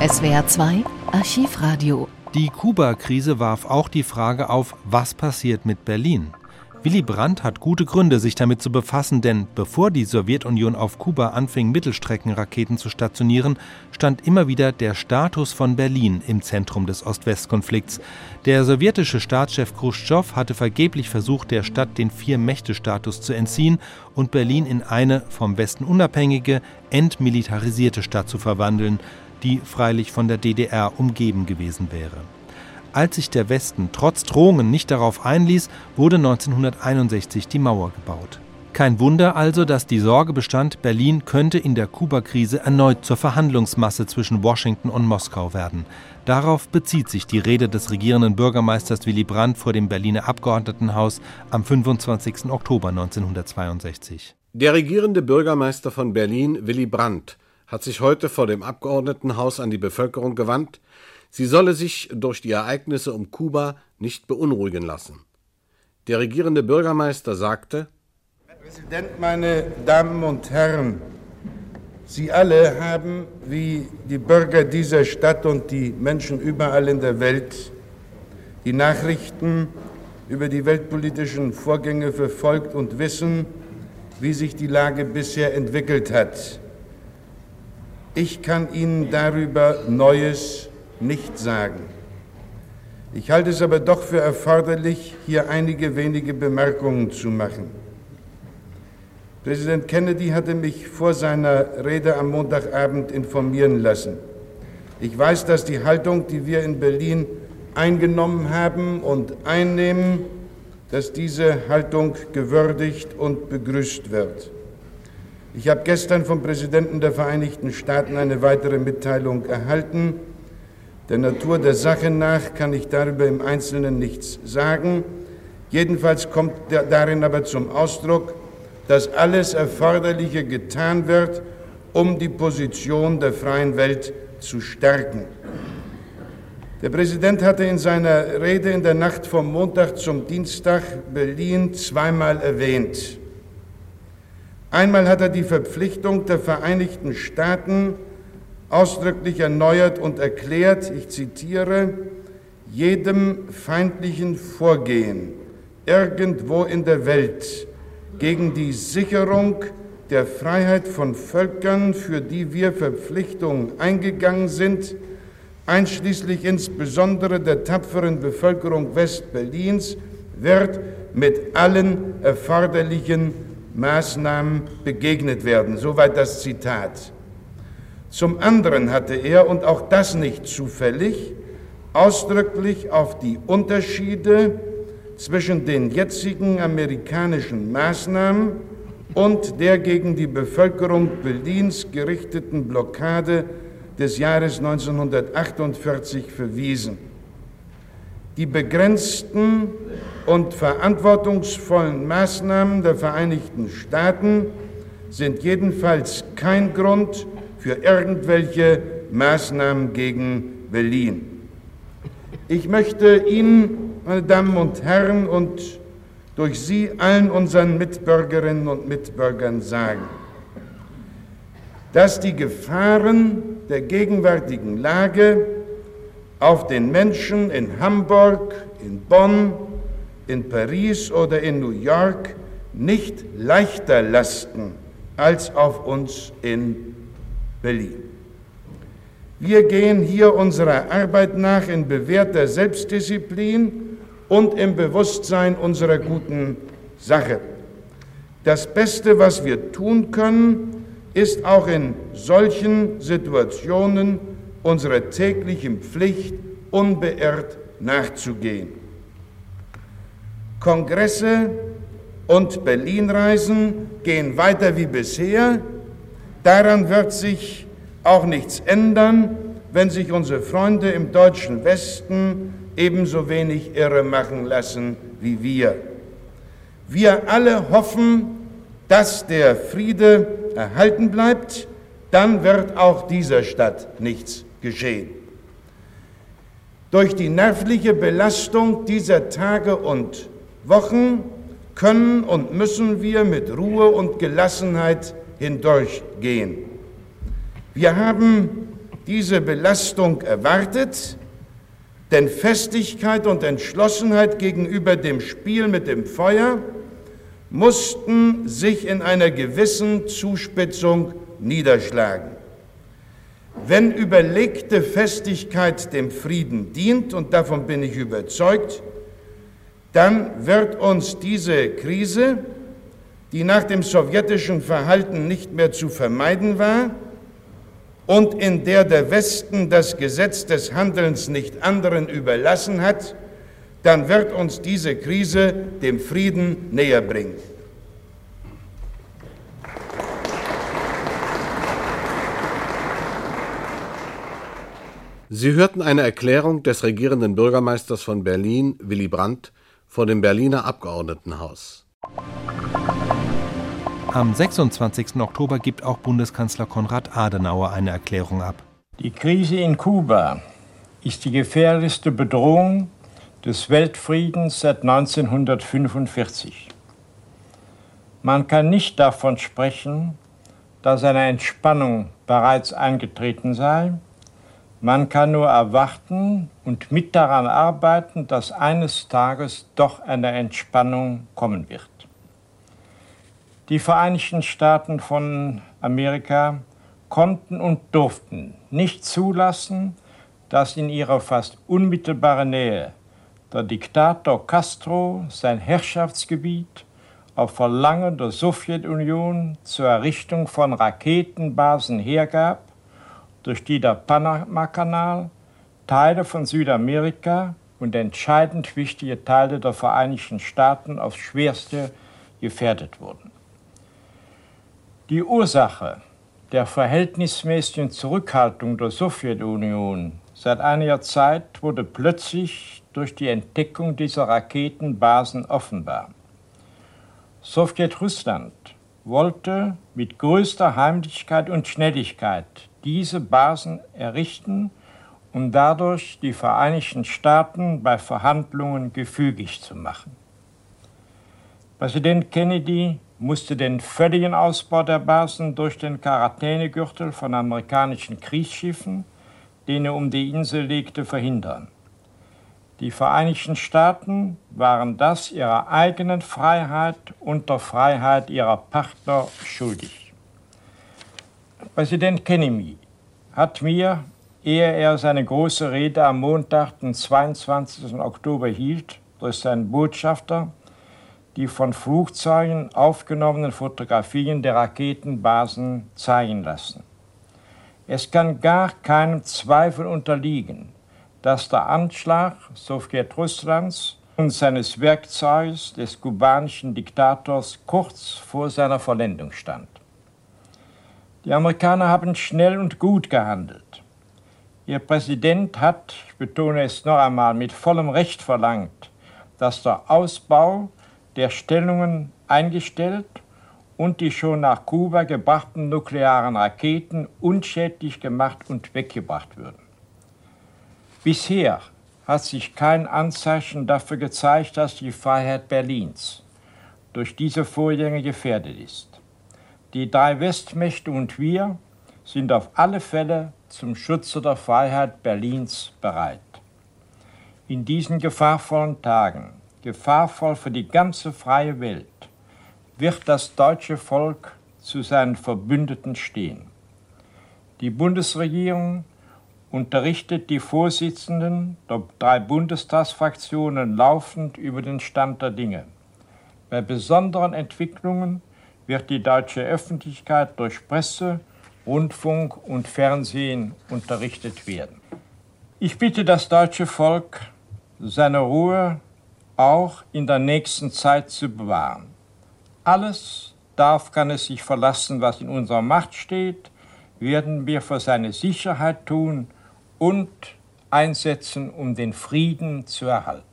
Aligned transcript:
SWR 0.00 0.46
2 0.46 0.84
Archivradio. 1.10 2.06
Die 2.32 2.50
Kuba-Krise 2.50 3.40
warf 3.40 3.64
auch 3.64 3.88
die 3.88 4.04
Frage 4.04 4.48
auf, 4.48 4.76
was 4.84 5.12
passiert 5.12 5.66
mit 5.66 5.84
Berlin? 5.84 6.28
Willy 6.84 7.02
Brandt 7.02 7.42
hat 7.42 7.58
gute 7.58 7.84
Gründe, 7.84 8.20
sich 8.20 8.36
damit 8.36 8.62
zu 8.62 8.70
befassen, 8.70 9.22
denn 9.22 9.48
bevor 9.56 9.90
die 9.90 10.04
Sowjetunion 10.04 10.76
auf 10.76 11.00
Kuba 11.00 11.30
anfing, 11.30 11.72
Mittelstreckenraketen 11.72 12.78
zu 12.78 12.90
stationieren, 12.90 13.58
stand 13.90 14.24
immer 14.24 14.46
wieder 14.46 14.70
der 14.70 14.94
Status 14.94 15.52
von 15.52 15.74
Berlin 15.74 16.22
im 16.28 16.42
Zentrum 16.42 16.86
des 16.86 17.04
Ost-West-Konflikts. 17.04 18.00
Der 18.44 18.62
sowjetische 18.62 19.18
Staatschef 19.18 19.74
Khrushchev 19.76 20.36
hatte 20.36 20.54
vergeblich 20.54 21.08
versucht, 21.08 21.50
der 21.50 21.64
Stadt 21.64 21.98
den 21.98 22.12
Vier-Mächte-Status 22.12 23.20
zu 23.20 23.32
entziehen 23.32 23.80
und 24.14 24.30
Berlin 24.30 24.64
in 24.64 24.84
eine 24.84 25.24
vom 25.28 25.58
Westen 25.58 25.82
unabhängige, 25.82 26.62
entmilitarisierte 26.90 28.04
Stadt 28.04 28.28
zu 28.28 28.38
verwandeln, 28.38 29.00
die 29.42 29.60
freilich 29.64 30.12
von 30.12 30.28
der 30.28 30.38
DDR 30.38 30.92
umgeben 30.98 31.46
gewesen 31.46 31.88
wäre. 31.90 32.18
Als 32.92 33.16
sich 33.16 33.30
der 33.30 33.48
Westen 33.48 33.90
trotz 33.92 34.24
Drohungen 34.24 34.70
nicht 34.70 34.90
darauf 34.90 35.24
einließ, 35.24 35.68
wurde 35.96 36.16
1961 36.16 37.46
die 37.48 37.58
Mauer 37.58 37.92
gebaut. 37.94 38.40
Kein 38.72 39.00
Wunder 39.00 39.34
also, 39.34 39.64
dass 39.64 39.86
die 39.86 39.98
Sorge 39.98 40.32
bestand, 40.32 40.82
Berlin 40.82 41.24
könnte 41.24 41.58
in 41.58 41.74
der 41.74 41.88
Kuba-Krise 41.88 42.60
erneut 42.60 43.04
zur 43.04 43.16
Verhandlungsmasse 43.16 44.06
zwischen 44.06 44.44
Washington 44.44 44.88
und 44.88 45.04
Moskau 45.04 45.52
werden. 45.52 45.84
Darauf 46.24 46.68
bezieht 46.68 47.08
sich 47.08 47.26
die 47.26 47.40
Rede 47.40 47.68
des 47.68 47.90
regierenden 47.90 48.36
Bürgermeisters 48.36 49.04
Willy 49.04 49.24
Brandt 49.24 49.58
vor 49.58 49.72
dem 49.72 49.88
Berliner 49.88 50.28
Abgeordnetenhaus 50.28 51.20
am 51.50 51.64
25. 51.64 52.50
Oktober 52.50 52.90
1962. 52.90 54.36
Der 54.52 54.74
regierende 54.74 55.22
Bürgermeister 55.22 55.90
von 55.90 56.12
Berlin, 56.12 56.66
Willy 56.66 56.86
Brandt, 56.86 57.36
hat 57.68 57.84
sich 57.84 58.00
heute 58.00 58.28
vor 58.28 58.46
dem 58.46 58.62
Abgeordnetenhaus 58.62 59.60
an 59.60 59.70
die 59.70 59.78
Bevölkerung 59.78 60.34
gewandt, 60.34 60.80
Sie 61.30 61.44
solle 61.44 61.74
sich 61.74 62.08
durch 62.10 62.40
die 62.40 62.52
Ereignisse 62.52 63.12
um 63.12 63.30
Kuba 63.30 63.76
nicht 63.98 64.26
beunruhigen 64.26 64.82
lassen. 64.82 65.20
Der 66.06 66.18
regierende 66.18 66.62
Bürgermeister 66.62 67.36
sagte, 67.36 67.88
Herr 68.46 68.56
Präsident, 68.56 69.20
meine 69.20 69.64
Damen 69.84 70.24
und 70.24 70.48
Herren, 70.50 71.02
Sie 72.06 72.32
alle 72.32 72.80
haben, 72.82 73.26
wie 73.44 73.86
die 74.08 74.16
Bürger 74.16 74.64
dieser 74.64 75.04
Stadt 75.04 75.44
und 75.44 75.70
die 75.70 75.90
Menschen 75.90 76.40
überall 76.40 76.88
in 76.88 77.00
der 77.00 77.20
Welt, 77.20 77.70
die 78.64 78.72
Nachrichten 78.72 79.68
über 80.30 80.48
die 80.48 80.64
weltpolitischen 80.64 81.52
Vorgänge 81.52 82.12
verfolgt 82.14 82.74
und 82.74 82.98
wissen, 82.98 83.44
wie 84.20 84.32
sich 84.32 84.56
die 84.56 84.66
Lage 84.66 85.04
bisher 85.04 85.54
entwickelt 85.54 86.10
hat. 86.10 86.58
Ich 88.14 88.42
kann 88.42 88.72
Ihnen 88.72 89.10
darüber 89.10 89.84
Neues 89.88 90.68
nicht 91.00 91.38
sagen. 91.38 91.80
Ich 93.14 93.30
halte 93.30 93.50
es 93.50 93.62
aber 93.62 93.80
doch 93.80 94.02
für 94.02 94.20
erforderlich, 94.20 95.14
hier 95.26 95.48
einige 95.48 95.96
wenige 95.96 96.34
Bemerkungen 96.34 97.10
zu 97.10 97.28
machen. 97.28 97.70
Präsident 99.44 99.88
Kennedy 99.88 100.28
hatte 100.28 100.54
mich 100.54 100.88
vor 100.88 101.14
seiner 101.14 101.84
Rede 101.84 102.16
am 102.16 102.30
Montagabend 102.30 103.12
informieren 103.12 103.80
lassen. 103.80 104.18
Ich 105.00 105.16
weiß, 105.16 105.46
dass 105.46 105.64
die 105.64 105.82
Haltung, 105.84 106.26
die 106.26 106.44
wir 106.44 106.62
in 106.62 106.80
Berlin 106.80 107.26
eingenommen 107.74 108.50
haben 108.50 109.00
und 109.00 109.32
einnehmen, 109.44 110.24
dass 110.90 111.12
diese 111.12 111.68
Haltung 111.68 112.14
gewürdigt 112.32 113.14
und 113.16 113.48
begrüßt 113.48 114.10
wird. 114.10 114.50
Ich 115.54 115.68
habe 115.68 115.80
gestern 115.84 116.24
vom 116.24 116.42
Präsidenten 116.42 117.00
der 117.00 117.12
Vereinigten 117.12 117.72
Staaten 117.72 118.16
eine 118.16 118.42
weitere 118.42 118.78
Mitteilung 118.78 119.46
erhalten, 119.46 120.14
der 121.08 121.16
Natur 121.16 121.58
der 121.58 121.72
Sache 121.72 122.10
nach 122.10 122.52
kann 122.52 122.74
ich 122.74 122.88
darüber 122.88 123.26
im 123.26 123.40
Einzelnen 123.40 123.98
nichts 123.98 124.38
sagen. 124.44 125.04
Jedenfalls 125.70 126.28
kommt 126.28 126.52
darin 126.68 127.24
aber 127.24 127.44
zum 127.44 127.70
Ausdruck, 127.70 128.34
dass 128.88 129.10
alles 129.14 129.54
Erforderliche 129.54 130.44
getan 130.44 131.08
wird, 131.08 131.40
um 131.94 132.18
die 132.18 132.28
Position 132.28 133.20
der 133.20 133.32
freien 133.32 133.78
Welt 133.78 134.12
zu 134.40 134.60
stärken. 134.60 135.24
Der 136.82 136.90
Präsident 136.90 137.42
hatte 137.42 137.64
in 137.64 137.78
seiner 137.78 138.40
Rede 138.42 138.70
in 138.70 138.82
der 138.82 138.94
Nacht 138.94 139.26
vom 139.26 139.50
Montag 139.50 139.96
zum 139.96 140.26
Dienstag 140.26 140.82
Berlin 141.12 141.72
zweimal 141.72 142.36
erwähnt. 142.42 143.17
Einmal 144.78 145.08
hat 145.08 145.20
er 145.20 145.28
die 145.28 145.42
Verpflichtung 145.42 146.26
der 146.26 146.38
Vereinigten 146.38 147.12
Staaten 147.12 147.94
ausdrücklich 148.70 149.40
erneuert 149.40 149.98
und 149.98 150.20
erklärt, 150.20 150.92
ich 150.96 151.08
zitiere, 151.08 151.94
jedem 152.70 153.48
feindlichen 153.48 154.36
Vorgehen 154.36 155.32
irgendwo 155.84 156.62
in 156.62 156.84
der 156.84 157.06
Welt 157.06 157.66
gegen 158.20 158.54
die 158.54 158.70
Sicherung 158.70 159.64
der 160.10 160.26
Freiheit 160.26 160.86
von 160.86 161.16
Völkern, 161.16 161.92
für 161.92 162.20
die 162.20 162.52
wir 162.52 162.72
Verpflichtungen 162.72 163.80
eingegangen 163.80 164.46
sind, 164.46 164.94
einschließlich 165.66 166.44
insbesondere 166.44 167.40
der 167.40 167.64
tapferen 167.64 168.20
Bevölkerung 168.20 168.94
Westberlins, 168.94 169.96
wird 170.40 170.78
mit 171.14 171.56
allen 171.56 172.22
erforderlichen 172.22 173.47
Maßnahmen 173.74 174.62
begegnet 174.84 175.44
werden. 175.44 175.76
Soweit 175.76 176.16
das 176.16 176.42
Zitat. 176.42 177.12
Zum 178.10 178.38
anderen 178.38 178.90
hatte 178.90 179.14
er, 179.14 179.48
und 179.48 179.64
auch 179.64 179.88
das 179.88 180.14
nicht 180.14 180.46
zufällig, 180.46 181.34
ausdrücklich 181.92 182.90
auf 182.90 183.18
die 183.18 183.38
Unterschiede 183.46 184.60
zwischen 185.16 185.64
den 185.66 185.90
jetzigen 185.90 186.60
amerikanischen 186.60 187.72
Maßnahmen 187.72 188.52
und 189.14 189.58
der 189.60 189.78
gegen 189.78 190.14
die 190.16 190.26
Bevölkerung 190.26 191.10
Berlins 191.22 191.86
gerichteten 191.90 192.68
Blockade 192.68 193.44
des 193.98 194.18
Jahres 194.18 194.58
1948 194.58 196.30
verwiesen. 196.30 197.07
Die 198.38 198.46
begrenzten 198.46 199.66
und 200.24 200.54
verantwortungsvollen 200.54 202.06
Maßnahmen 202.06 202.84
der 202.84 202.94
Vereinigten 202.94 203.68
Staaten 203.68 204.46
sind 205.10 205.42
jedenfalls 205.42 206.22
kein 206.36 206.72
Grund 206.72 207.26
für 207.58 207.82
irgendwelche 207.82 208.80
Maßnahmen 209.10 209.92
gegen 209.92 210.68
Berlin. 210.70 211.48
Ich 212.46 212.68
möchte 212.68 213.24
Ihnen, 213.28 213.94
meine 214.06 214.22
Damen 214.22 214.56
und 214.56 214.84
Herren, 214.84 215.26
und 215.26 215.80
durch 216.36 216.60
Sie 216.60 216.92
allen 216.98 217.32
unseren 217.32 217.76
Mitbürgerinnen 217.76 218.68
und 218.68 218.86
Mitbürgern 218.86 219.62
sagen, 219.62 220.02
dass 221.92 222.20
die 222.20 222.36
Gefahren 222.36 223.42
der 223.68 223.80
gegenwärtigen 223.80 224.76
Lage 224.76 225.57
auf 226.40 226.66
den 226.66 226.90
Menschen 226.90 227.50
in 227.50 227.80
Hamburg, 227.80 228.54
in 228.84 229.00
Bonn, 229.00 229.52
in 230.26 230.48
Paris 230.48 231.10
oder 231.10 231.40
in 231.40 231.60
New 231.60 231.70
York 231.70 232.36
nicht 232.72 233.24
leichter 233.36 234.02
lasten 234.02 234.74
als 235.16 235.54
auf 235.54 235.84
uns 235.86 236.32
in 236.42 236.94
Berlin. 237.62 238.04
Wir 239.40 239.66
gehen 239.66 240.02
hier 240.02 240.34
unserer 240.34 240.90
Arbeit 240.90 241.36
nach 241.36 241.68
in 241.68 241.86
bewährter 241.86 242.46
Selbstdisziplin 242.46 243.98
und 244.28 244.58
im 244.58 244.76
Bewusstsein 244.76 245.56
unserer 245.56 245.98
guten 245.98 246.56
Sache. 246.98 247.40
Das 248.44 248.66
Beste, 248.66 249.18
was 249.18 249.44
wir 249.44 249.72
tun 249.72 250.10
können, 250.10 250.84
ist 251.14 251.44
auch 251.44 251.66
in 251.68 251.94
solchen 252.14 253.00
Situationen 253.00 254.18
unserer 254.62 255.10
täglichen 255.10 255.80
Pflicht 255.80 256.34
unbeirrt 256.70 257.58
nachzugehen. 257.80 258.68
Kongresse 260.60 261.50
und 262.26 262.64
Berlinreisen 262.64 263.90
gehen 264.02 264.36
weiter 264.36 264.76
wie 264.76 264.86
bisher 264.86 265.60
Daran 266.48 266.88
wird 266.88 267.12
sich 267.12 267.66
auch 268.04 268.24
nichts 268.24 268.60
ändern, 268.64 269.36
wenn 269.70 269.90
sich 269.90 270.12
unsere 270.12 270.40
Freunde 270.40 270.90
im 270.90 271.12
deutschen 271.12 271.62
Westen 271.62 272.54
ebenso 272.76 273.28
wenig 273.28 273.76
irre 273.76 274.02
machen 274.02 274.46
lassen 274.46 274.96
wie 275.20 275.42
wir. 275.42 275.76
Wir 276.86 277.28
alle 277.30 277.68
hoffen, 277.70 278.48
dass 278.88 279.26
der 279.26 279.56
Friede 279.56 280.26
erhalten 280.54 281.10
bleibt, 281.10 281.68
dann 282.10 282.42
wird 282.42 282.78
auch 282.78 283.06
dieser 283.06 283.42
Stadt 283.42 284.00
nichts 284.00 284.46
geschehen. 284.60 285.10
Durch 286.90 287.14
die 287.14 287.28
nervliche 287.28 287.94
Belastung 287.94 288.86
dieser 288.86 289.28
Tage 289.28 289.76
und 289.76 290.28
Wochen 290.64 291.24
können 291.74 292.24
und 292.24 292.52
müssen 292.54 293.02
wir 293.02 293.24
mit 293.24 293.56
Ruhe 293.56 293.88
und 293.88 294.18
Gelassenheit 294.18 295.14
hindurchgehen. 295.38 296.64
Wir 297.74 297.94
haben 297.94 298.68
diese 299.06 299.40
Belastung 299.40 300.22
erwartet, 300.22 301.16
denn 302.10 302.28
Festigkeit 302.28 303.26
und 303.26 303.42
Entschlossenheit 303.42 304.38
gegenüber 304.38 304.96
dem 304.96 305.20
Spiel 305.20 305.68
mit 305.68 305.86
dem 305.86 306.04
Feuer 306.06 306.58
mussten 307.50 308.48
sich 308.48 308.86
in 308.86 309.02
einer 309.02 309.30
gewissen 309.30 310.08
Zuspitzung 310.08 311.14
niederschlagen. 311.38 312.37
Wenn 313.68 313.92
überlegte 313.92 314.80
Festigkeit 314.80 315.92
dem 315.92 316.10
Frieden 316.10 316.72
dient, 316.72 317.12
und 317.12 317.34
davon 317.34 317.66
bin 317.66 317.82
ich 317.82 317.96
überzeugt, 317.96 318.82
dann 319.92 320.46
wird 320.46 320.80
uns 320.80 321.18
diese 321.18 321.68
Krise, 321.68 322.38
die 323.30 323.44
nach 323.44 323.64
dem 323.64 323.82
sowjetischen 323.82 324.62
Verhalten 324.62 325.28
nicht 325.28 325.52
mehr 325.52 325.70
zu 325.70 325.90
vermeiden 325.90 326.58
war 326.58 326.92
und 328.06 328.42
in 328.42 328.64
der 328.64 328.84
der 328.84 329.10
Westen 329.10 329.68
das 329.68 329.98
Gesetz 329.98 330.46
des 330.46 330.72
Handelns 330.72 331.28
nicht 331.28 331.62
anderen 331.62 332.08
überlassen 332.08 332.80
hat, 332.80 333.14
dann 333.82 334.08
wird 334.08 334.32
uns 334.32 334.62
diese 334.62 334.96
Krise 334.96 335.52
dem 335.82 336.00
Frieden 336.00 336.68
näher 336.70 337.02
bringen. 337.02 337.34
Sie 345.30 345.52
hörten 345.52 345.82
eine 345.82 346.00
Erklärung 346.00 346.62
des 346.62 346.82
regierenden 346.84 347.34
Bürgermeisters 347.34 348.02
von 348.02 348.24
Berlin, 348.24 348.76
Willy 348.80 349.08
Brandt, 349.08 349.52
vor 349.86 350.06
dem 350.06 350.22
Berliner 350.22 350.64
Abgeordnetenhaus. 350.64 351.86
Am 354.10 354.32
26. 354.32 355.16
Oktober 355.16 355.58
gibt 355.58 355.82
auch 355.82 355.98
Bundeskanzler 355.98 356.64
Konrad 356.64 357.14
Adenauer 357.14 357.72
eine 357.72 357.90
Erklärung 357.90 358.40
ab. 358.40 358.54
Die 359.00 359.10
Krise 359.10 359.56
in 359.56 359.76
Kuba 359.76 360.40
ist 361.04 361.26
die 361.26 361.30
gefährlichste 361.30 362.10
Bedrohung 362.10 362.88
des 363.44 363.68
Weltfriedens 363.68 364.60
seit 364.60 364.80
1945. 364.80 366.68
Man 368.22 368.46
kann 368.46 368.70
nicht 368.70 368.98
davon 368.98 369.36
sprechen, 369.36 370.16
dass 370.80 371.04
eine 371.04 371.28
Entspannung 371.28 372.08
bereits 372.26 372.72
eingetreten 372.72 373.52
sei, 373.52 373.92
man 374.80 375.08
kann 375.08 375.32
nur 375.32 375.48
erwarten 375.48 376.50
und 376.64 376.92
mit 376.92 377.14
daran 377.16 377.46
arbeiten, 377.46 378.26
dass 378.26 378.52
eines 378.52 379.08
Tages 379.08 379.68
doch 379.74 380.00
eine 380.00 380.30
Entspannung 380.30 381.26
kommen 381.34 381.68
wird. 381.68 381.88
Die 383.68 383.80
Vereinigten 383.80 384.42
Staaten 384.42 385.00
von 385.00 385.62
Amerika 385.80 386.58
konnten 387.08 387.60
und 387.60 387.80
durften 387.92 388.54
nicht 388.70 389.04
zulassen, 389.04 389.96
dass 390.48 390.76
in 390.76 390.88
ihrer 390.88 391.20
fast 391.20 391.58
unmittelbaren 391.66 392.50
Nähe 392.50 392.92
der 393.52 393.64
Diktator 393.64 394.46
Castro 394.46 395.24
sein 395.28 395.58
Herrschaftsgebiet 395.58 396.84
auf 397.34 397.52
Verlangen 397.52 398.16
der 398.16 398.30
Sowjetunion 398.30 399.58
zur 399.64 399.88
Errichtung 399.88 400.46
von 400.46 400.72
Raketenbasen 400.72 401.98
hergab 401.98 402.67
durch 403.42 403.64
die 403.64 403.80
der 403.80 403.94
Panamakanal 403.94 405.30
Teile 405.86 406.24
von 406.24 406.44
Südamerika 406.44 407.54
und 407.80 407.94
entscheidend 407.94 408.76
wichtige 408.76 409.24
Teile 409.24 409.58
der 409.58 409.72
Vereinigten 409.72 410.38
Staaten 410.38 410.98
aufs 410.98 411.16
schwerste 411.16 411.90
gefährdet 412.40 413.00
wurden. 413.00 413.30
Die 415.08 415.22
Ursache 415.22 416.02
der 416.52 416.66
verhältnismäßigen 416.66 417.90
Zurückhaltung 417.90 418.76
der 418.76 418.90
Sowjetunion 418.90 420.12
seit 420.34 420.60
einiger 420.60 421.00
Zeit 421.00 421.62
wurde 421.62 421.84
plötzlich 421.84 422.82
durch 422.92 423.14
die 423.14 423.28
Entdeckung 423.28 423.96
dieser 423.96 424.28
Raketenbasen 424.28 425.46
offenbar. 425.46 426.10
Sowjetrussland 427.40 428.52
wollte 429.04 429.76
mit 429.94 430.18
größter 430.18 430.76
Heimlichkeit 430.76 431.48
und 431.48 431.66
Schnelligkeit 431.66 432.68
diese 432.94 433.20
Basen 433.20 433.80
errichten, 433.92 434.70
um 435.34 435.52
dadurch 435.52 436.18
die 436.20 436.32
Vereinigten 436.32 437.04
Staaten 437.04 437.82
bei 437.82 437.98
Verhandlungen 437.98 438.94
gefügig 438.94 439.60
zu 439.60 439.74
machen. 439.76 440.16
Präsident 441.78 442.32
Kennedy 442.32 442.98
musste 443.18 443.56
den 443.56 443.80
völligen 443.80 444.32
Ausbau 444.32 444.82
der 444.84 445.00
Basen 445.00 445.54
durch 445.54 445.76
den 445.76 446.00
Quarantänegürtel 446.00 447.12
von 447.12 447.34
amerikanischen 447.34 448.20
Kriegsschiffen, 448.20 449.04
den 449.66 449.84
er 449.84 449.94
um 449.94 450.10
die 450.10 450.30
Insel 450.30 450.62
legte, 450.62 451.04
verhindern. 451.04 451.68
Die 452.80 452.90
Vereinigten 452.90 453.54
Staaten 453.54 454.38
waren 454.50 454.96
das 454.96 455.30
ihrer 455.30 455.68
eigenen 455.68 456.22
Freiheit 456.22 457.12
und 457.20 457.50
der 457.50 457.58
Freiheit 457.58 458.30
ihrer 458.30 458.56
Partner 458.56 459.28
schuldig. 459.44 460.07
Präsident 461.78 462.24
Kennedy 462.24 462.76
hat 463.30 463.62
mir, 463.62 464.02
ehe 464.42 464.66
er 464.66 464.98
seine 464.98 465.24
große 465.24 465.70
Rede 465.70 466.04
am 466.04 466.18
Montag, 466.18 466.80
den 466.80 466.92
22. 466.92 467.94
Oktober 467.94 468.48
hielt, 468.48 468.98
durch 469.20 469.38
seinen 469.38 469.70
Botschafter 469.70 470.50
die 471.36 471.46
von 471.46 471.72
Flugzeugen 471.72 472.74
aufgenommenen 472.74 473.52
Fotografien 473.52 474.42
der 474.42 474.56
Raketenbasen 474.56 475.88
zeigen 475.94 476.42
lassen. 476.42 476.82
Es 477.86 478.10
kann 478.10 478.40
gar 478.40 478.72
keinem 478.82 479.22
Zweifel 479.22 479.86
unterliegen, 479.86 480.70
dass 481.22 481.48
der 481.48 481.68
Anschlag 481.68 482.38
Sowjetrusslands 482.54 484.00
und 484.16 484.30
seines 484.30 484.80
Werkzeugs 484.80 485.74
des 485.74 486.00
kubanischen 486.00 486.74
Diktators 486.74 487.60
kurz 487.66 488.14
vor 488.14 488.50
seiner 488.50 488.80
Vollendung 488.80 489.30
stand. 489.30 489.68
Die 491.28 491.34
Amerikaner 491.34 491.88
haben 491.88 492.14
schnell 492.14 492.58
und 492.58 492.78
gut 492.78 493.10
gehandelt. 493.10 493.82
Ihr 494.64 494.78
Präsident 494.78 495.60
hat, 495.60 495.94
ich 496.08 496.14
betone 496.14 496.62
es 496.62 496.86
noch 496.86 496.96
einmal, 496.96 497.34
mit 497.34 497.52
vollem 497.52 497.90
Recht 497.90 498.22
verlangt, 498.22 498.90
dass 499.36 499.62
der 499.62 499.90
Ausbau 499.90 500.70
der 501.16 501.28
Stellungen 501.28 502.12
eingestellt 502.28 503.04
und 503.76 504.00
die 504.00 504.10
schon 504.10 504.40
nach 504.40 504.64
Kuba 504.64 505.02
gebrachten 505.02 505.68
nuklearen 505.68 506.34
Raketen 506.34 507.08
unschädlich 507.20 508.00
gemacht 508.00 508.48
und 508.48 508.74
weggebracht 508.74 509.36
würden. 509.36 509.60
Bisher 511.04 511.60
hat 512.06 512.24
sich 512.24 512.54
kein 512.54 512.86
Anzeichen 512.86 513.66
dafür 513.66 513.98
gezeigt, 513.98 514.56
dass 514.56 514.76
die 514.76 514.92
Freiheit 514.92 515.48
Berlins 515.48 516.22
durch 516.94 517.14
diese 517.16 517.44
Vorgänge 517.44 518.00
gefährdet 518.00 518.58
ist. 518.58 518.97
Die 519.74 519.90
drei 519.90 520.18
Westmächte 520.18 520.90
und 520.90 521.18
wir 521.18 521.58
sind 522.02 522.32
auf 522.32 522.48
alle 522.54 522.80
Fälle 522.80 523.34
zum 523.50 523.74
Schutze 523.74 524.22
der 524.22 524.36
Freiheit 524.36 525.02
Berlins 525.02 525.72
bereit. 525.82 526.20
In 527.48 527.66
diesen 527.66 527.98
gefahrvollen 527.98 528.80
Tagen, 528.80 529.34
gefahrvoll 529.60 530.36
für 530.36 530.50
die 530.50 530.66
ganze 530.66 531.12
freie 531.12 531.60
Welt, 531.60 532.08
wird 532.78 533.06
das 533.06 533.34
deutsche 533.34 533.76
Volk 533.76 534.32
zu 534.58 534.80
seinen 534.80 535.16
Verbündeten 535.16 535.96
stehen. 535.96 536.46
Die 537.60 537.70
Bundesregierung 537.70 538.84
unterrichtet 539.50 540.30
die 540.30 540.40
Vorsitzenden 540.40 541.58
der 541.68 541.82
drei 541.98 542.20
Bundestagsfraktionen 542.20 543.76
laufend 543.76 544.38
über 544.38 544.62
den 544.62 544.80
Stand 544.80 545.20
der 545.20 545.30
Dinge. 545.30 545.64
Bei 546.48 546.62
besonderen 546.62 547.34
Entwicklungen 547.34 548.22
wird 548.68 548.90
die 548.90 549.02
deutsche 549.02 549.42
Öffentlichkeit 549.42 550.38
durch 550.38 550.68
Presse, 550.68 551.20
Rundfunk 551.66 552.36
und 552.46 552.68
Fernsehen 552.68 553.54
unterrichtet 553.70 554.46
werden. 554.46 554.80
Ich 555.58 555.78
bitte 555.78 556.04
das 556.04 556.28
deutsche 556.28 556.66
Volk, 556.66 557.20
seine 557.80 558.18
Ruhe 558.18 558.80
auch 559.36 559.82
in 559.92 560.06
der 560.06 560.18
nächsten 560.18 560.70
Zeit 560.70 561.10
zu 561.10 561.28
bewahren. 561.28 561.86
Alles 562.62 563.34
darf 563.56 563.90
kann 563.90 564.10
es 564.10 564.26
sich 564.26 564.42
verlassen, 564.42 565.00
was 565.00 565.22
in 565.22 565.30
unserer 565.30 565.62
Macht 565.62 565.94
steht, 565.94 566.50
werden 567.00 567.46
wir 567.46 567.62
für 567.62 567.80
seine 567.80 568.12
Sicherheit 568.12 568.84
tun 568.84 569.28
und 569.78 570.10
einsetzen, 570.70 571.50
um 571.50 571.74
den 571.74 571.94
Frieden 571.94 572.66
zu 572.66 572.86
erhalten. 572.86 573.27